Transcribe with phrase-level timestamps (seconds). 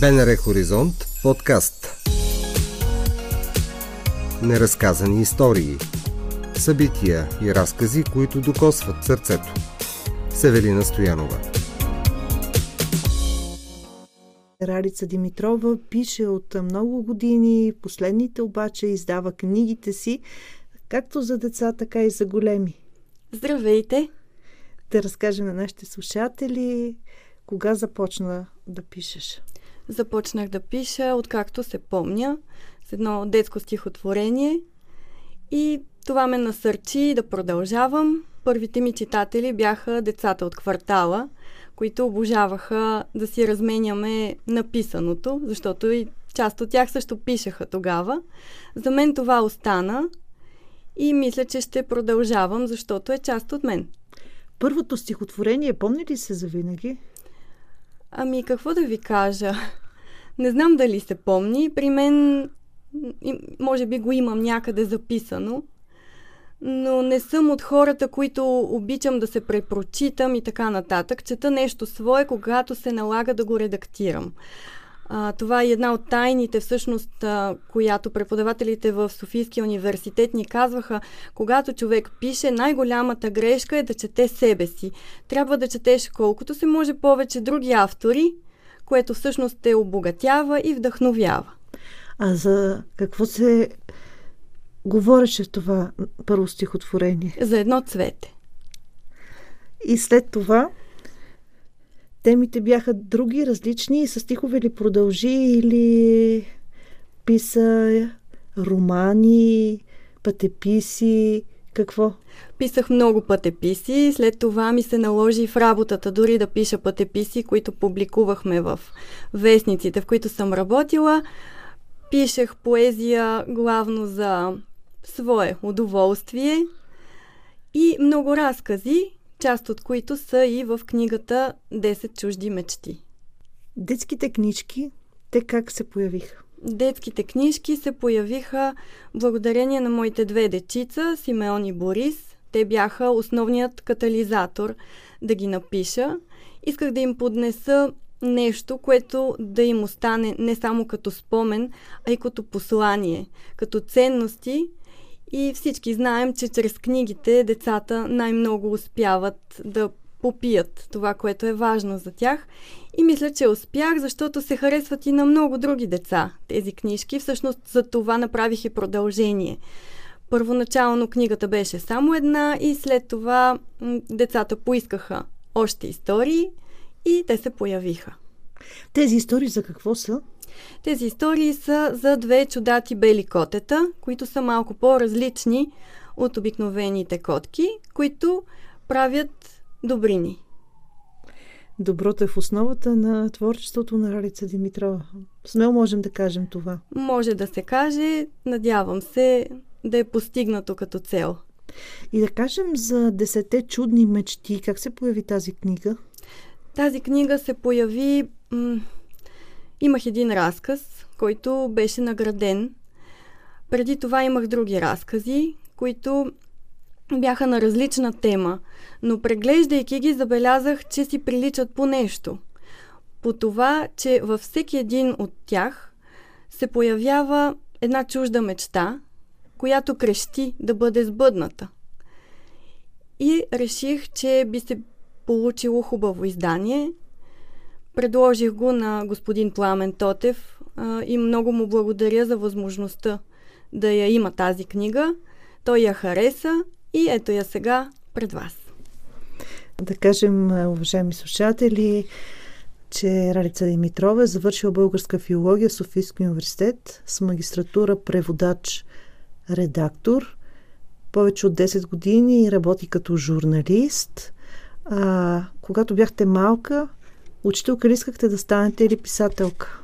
[0.00, 2.06] БНР Хоризонт подкаст
[4.42, 5.76] Неразказани истории
[6.54, 9.54] Събития и разкази, които докосват сърцето
[10.30, 11.38] Севелина Стоянова
[14.62, 20.20] Ралица Димитрова пише от много години, последните обаче издава книгите си,
[20.88, 22.80] както за деца, така и за големи.
[23.32, 24.08] Здравейте!
[24.90, 26.96] Да разкажем на нашите слушатели
[27.46, 29.42] кога започна да пишеш.
[29.88, 32.38] Започнах да пиша, откакто се помня,
[32.84, 34.60] с едно детско стихотворение
[35.50, 38.22] и това ме насърчи да продължавам.
[38.44, 41.28] Първите ми читатели бяха децата от квартала,
[41.76, 48.22] които обожаваха да си разменяме написаното, защото и част от тях също пишеха тогава.
[48.76, 50.08] За мен това остана
[50.96, 53.88] и мисля, че ще продължавам, защото е част от мен.
[54.58, 56.96] Първото стихотворение, помни ли се за винаги?
[58.10, 59.52] Ами, какво да ви кажа?
[60.38, 61.70] Не знам дали се помни.
[61.74, 62.50] При мен,
[63.60, 65.62] може би го имам някъде записано,
[66.60, 71.24] но не съм от хората, които обичам да се препрочитам и така нататък.
[71.24, 74.32] Чета нещо свое, когато се налага да го редактирам.
[75.08, 81.00] А, това е една от тайните, всъщност, а, която преподавателите в Софийския университет ни казваха,
[81.34, 84.90] когато човек пише, най-голямата грешка е да чете себе си.
[85.28, 88.34] Трябва да четеш колкото се може повече други автори,
[88.84, 91.52] което всъщност те обогатява и вдъхновява.
[92.18, 93.68] А за какво се
[94.84, 95.90] говореше в това
[96.26, 97.36] първо стихотворение?
[97.40, 98.34] За едно цвете.
[99.84, 100.68] И след това
[102.28, 104.06] темите бяха други, различни.
[104.06, 106.44] С стихове ли продължи или
[107.24, 108.10] писа
[108.58, 109.80] романи,
[110.22, 111.42] пътеписи,
[111.74, 112.12] какво?
[112.58, 117.72] Писах много пътеписи, след това ми се наложи в работата дори да пиша пътеписи, които
[117.72, 118.80] публикувахме в
[119.34, 121.22] вестниците, в които съм работила.
[122.10, 124.52] Пишех поезия главно за
[125.04, 126.66] свое удоволствие
[127.74, 133.04] и много разкази, част от които са и в книгата 10 чужди мечти.
[133.76, 134.90] Детските книжки,
[135.30, 136.42] те как се появиха?
[136.62, 138.74] Детските книжки се появиха
[139.14, 142.36] благодарение на моите две дечица, Симеон и Борис.
[142.52, 144.74] Те бяха основният катализатор
[145.22, 146.16] да ги напиша.
[146.66, 151.72] Исках да им поднеса нещо, което да им остане не само като спомен,
[152.08, 153.26] а и като послание,
[153.56, 154.68] като ценности,
[155.32, 159.90] и всички знаем, че чрез книгите децата най-много успяват да
[160.20, 162.46] попият това, което е важно за тях.
[162.98, 167.18] И мисля, че успях, защото се харесват и на много други деца тези книжки.
[167.18, 169.58] Всъщност за това направих и продължение.
[170.30, 173.58] Първоначално книгата беше само една и след това
[174.10, 175.22] децата поискаха
[175.54, 176.50] още истории
[177.04, 178.14] и те се появиха.
[178.92, 180.20] Тези истории за какво са?
[180.82, 185.72] Тези истории са за две чудати бели котета, които са малко по-различни
[186.16, 188.42] от обикновените котки, които
[188.88, 190.38] правят добрини.
[191.78, 195.00] Доброто е в основата на творчеството на Ралица Димитрова.
[195.46, 196.78] Смело можем да кажем това.
[196.94, 198.26] Може да се каже.
[198.46, 199.48] Надявам се
[199.84, 201.36] да е постигнато като цел.
[202.12, 204.60] И да кажем за десете чудни мечти.
[204.60, 205.96] Как се появи тази книга?
[206.74, 208.80] Тази книга се появи м-
[209.80, 212.74] Имах един разказ, който беше награден.
[213.70, 216.32] Преди това имах други разкази, които
[217.12, 218.58] бяха на различна тема,
[219.02, 222.38] но преглеждайки ги забелязах, че си приличат по нещо.
[223.22, 225.94] По това, че във всеки един от тях
[226.50, 229.00] се появява една чужда мечта,
[229.58, 231.68] която крещи да бъде сбъдната.
[233.20, 234.80] И реших, че би се
[235.26, 236.92] получило хубаво издание–
[237.98, 243.18] Предложих го на господин Пламен Тотев а, и много му благодаря за възможността
[243.72, 245.14] да я има тази книга.
[245.64, 248.56] Той я хареса и ето я сега пред вас.
[249.82, 252.04] Да кажем, уважаеми слушатели,
[252.90, 258.84] че Ралица Димитрова е завършила българска филология в Софийския университет с магистратура преводач
[259.50, 260.36] редактор.
[261.12, 264.32] Повече от 10 години работи като журналист.
[264.84, 266.88] А, когато бяхте малка,
[267.44, 269.80] Учителка ли искахте да станете или писателка?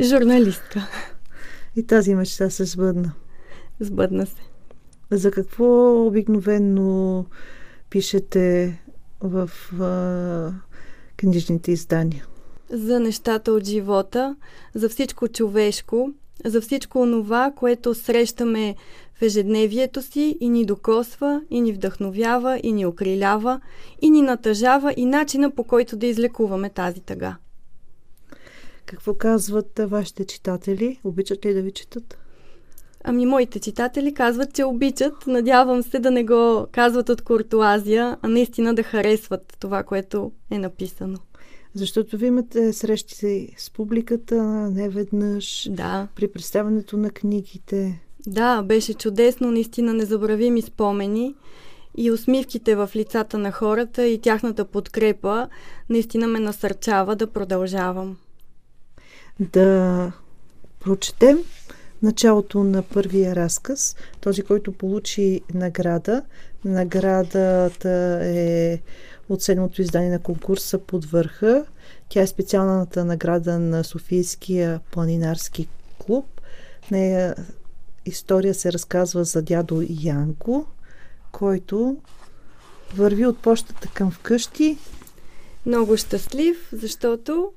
[0.00, 0.88] Журналистка.
[1.76, 3.12] И тази мечта се сбъдна.
[3.80, 4.42] Сбъдна се.
[5.10, 7.26] За какво обикновено
[7.90, 8.78] пишете
[9.20, 9.50] в
[9.80, 10.52] а,
[11.16, 12.26] книжните издания?
[12.70, 14.36] За нещата от живота,
[14.74, 16.12] за всичко човешко,
[16.44, 18.76] за всичко онова, което срещаме
[19.14, 23.60] в ежедневието си и ни докосва, и ни вдъхновява, и ни окрилява,
[24.02, 27.36] и ни натъжава и начина по който да излекуваме тази тъга.
[28.86, 31.00] Какво казват вашите читатели?
[31.04, 32.18] Обичат ли да ви четат?
[33.04, 35.26] Ами, моите читатели казват, че обичат.
[35.26, 40.58] Надявам се да не го казват от куртуазия, а наистина да харесват това, което е
[40.58, 41.18] написано.
[41.74, 45.68] Защото ви имате срещи с публиката не веднъж.
[45.70, 46.08] Да.
[46.16, 48.00] При представянето на книгите.
[48.26, 51.34] Да, беше чудесно, наистина незабравими спомени
[51.96, 55.48] и усмивките в лицата на хората и тяхната подкрепа
[55.90, 58.16] наистина ме насърчава да продължавам.
[59.40, 60.12] Да
[60.80, 61.38] прочетем
[62.02, 66.22] началото на първия разказ, този, който получи награда.
[66.64, 68.78] Наградата е
[69.28, 71.64] от седмото издание на конкурса под върха.
[72.08, 76.40] Тя е специалната награда на Софийския планинарски клуб.
[76.82, 77.34] В нея
[78.06, 80.66] история се разказва за дядо Янко,
[81.32, 81.96] който
[82.94, 84.78] върви от почтата към вкъщи.
[85.66, 87.52] Много щастлив, защото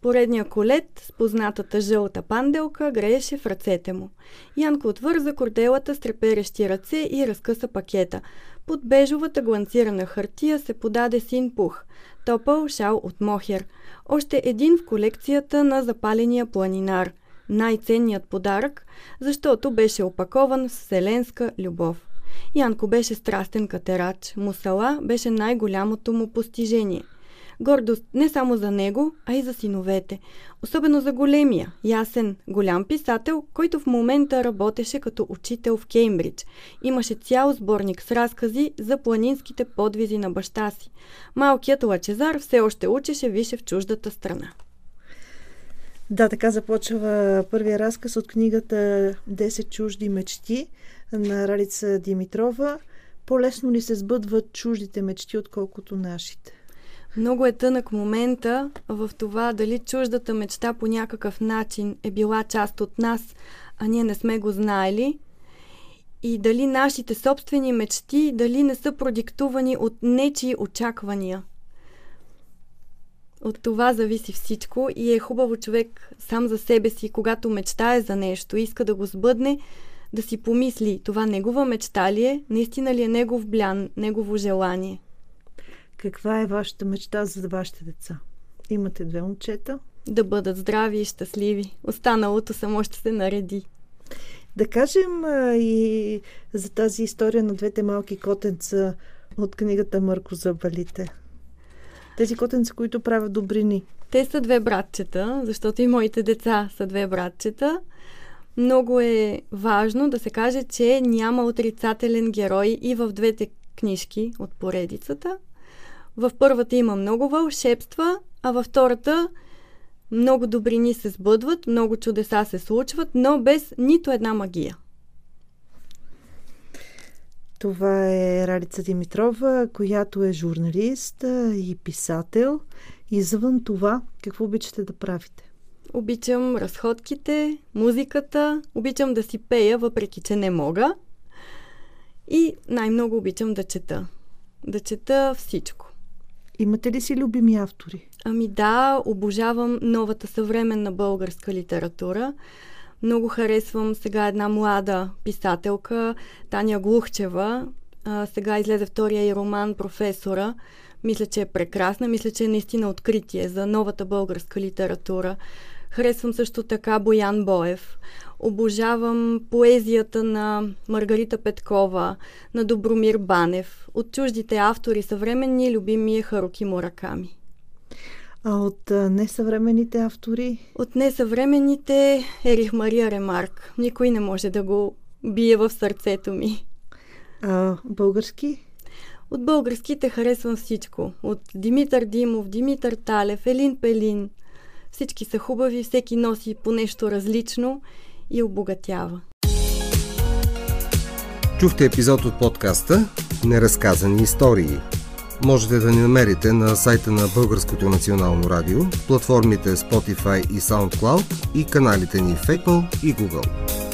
[0.00, 4.10] Поредния колет с познатата жълта панделка грееше в ръцете му.
[4.56, 8.20] Янко отвърза корделата с треперещи ръце и разкъса пакета.
[8.70, 11.84] Под бежовата гланцирана хартия се подаде син пух.
[12.26, 13.64] Топъл шал от мохер.
[14.08, 17.12] Още един в колекцията на запаления планинар.
[17.48, 18.86] Най-ценният подарък,
[19.20, 22.08] защото беше опакован с вселенска любов.
[22.54, 24.34] Янко беше страстен катерач.
[24.36, 27.02] Мусала беше най-голямото му постижение–
[27.60, 30.18] Гордост не само за него, а и за синовете.
[30.62, 36.46] Особено за големия, ясен, голям писател, който в момента работеше като учител в Кеймбридж.
[36.82, 40.90] Имаше цял сборник с разкази за планинските подвизи на баща си.
[41.36, 44.52] Малкият Лачезар все още учеше више в чуждата страна.
[46.10, 48.76] Да, така започва първия разказ от книгата
[49.30, 50.66] 10 чужди мечти
[51.12, 52.78] на Ралица Димитрова.
[53.26, 56.59] По-лесно ли се сбъдват чуждите мечти, отколкото нашите?
[57.16, 62.80] Много е тънък момента в това дали чуждата мечта по някакъв начин е била част
[62.80, 63.34] от нас,
[63.78, 65.18] а ние не сме го знаели.
[66.22, 71.42] И дали нашите собствени мечти, дали не са продиктувани от нечии очаквания.
[73.40, 78.16] От това зависи всичко и е хубаво човек сам за себе си, когато мечтае за
[78.16, 79.58] нещо, иска да го сбъдне,
[80.12, 85.00] да си помисли, това негова мечта ли е, наистина ли е негов блян, негово желание.
[86.00, 88.18] Каква е вашата мечта за вашите деца?
[88.70, 89.78] Имате две момчета.
[90.08, 91.76] Да бъдат здрави и щастливи.
[91.84, 93.66] Останалото само ще се нареди.
[94.56, 96.20] Да кажем а, и
[96.52, 98.94] за тази история на двете малки котенца
[99.38, 101.08] от книгата Мърко за балите.
[102.16, 103.82] Тези котенца, които правят добрини.
[104.10, 107.80] Те са две братчета, защото и моите деца са две братчета.
[108.56, 114.50] Много е важно да се каже, че няма отрицателен герой и в двете книжки от
[114.54, 115.38] поредицата.
[116.20, 119.28] В първата има много вълшебства, а във втората
[120.10, 124.76] много добрини се сбъдват, много чудеса се случват, но без нито една магия.
[127.58, 131.24] Това е Ралица Димитрова, която е журналист
[131.54, 132.60] и писател.
[133.10, 135.52] Извън това, какво обичате да правите?
[135.94, 140.94] Обичам разходките, музиката, обичам да си пея, въпреки че не мога.
[142.28, 144.06] И най-много обичам да чета.
[144.66, 145.89] Да чета всичко.
[146.60, 148.08] Имате ли си любими автори?
[148.24, 152.34] Ами да, обожавам новата съвременна българска литература.
[153.02, 156.14] Много харесвам сега една млада писателка,
[156.50, 157.66] Таня Глухчева.
[158.04, 160.54] А, сега излезе втория и роман Професора.
[161.04, 162.08] Мисля, че е прекрасна.
[162.08, 165.36] Мисля, че е наистина откритие за новата българска литература.
[165.90, 167.98] Харесвам също така Боян Боев.
[168.38, 172.16] Обожавам поезията на Маргарита Петкова,
[172.54, 173.88] на Добромир Банев.
[173.94, 177.36] От чуждите автори съвременни любими е Харуки Мураками.
[178.44, 180.58] А от несъвременните автори?
[180.74, 183.74] От несъвременните Ерих Мария Ремарк.
[183.78, 186.66] Никой не може да го бие в сърцето ми.
[187.42, 188.64] А български?
[189.30, 191.12] От българските харесвам всичко.
[191.22, 194.30] От Димитър Димов, Димитър Талев, Елин Пелин.
[194.92, 197.82] Всички са хубави, всеки носи по нещо различно
[198.30, 199.20] и обогатява.
[201.60, 203.08] Чухте епизод от подкаста
[203.44, 204.78] Неразказани истории.
[205.44, 211.64] Можете да ни намерите на сайта на Българското национално радио, платформите Spotify и SoundCloud и
[211.64, 213.89] каналите ни в Apple и Google.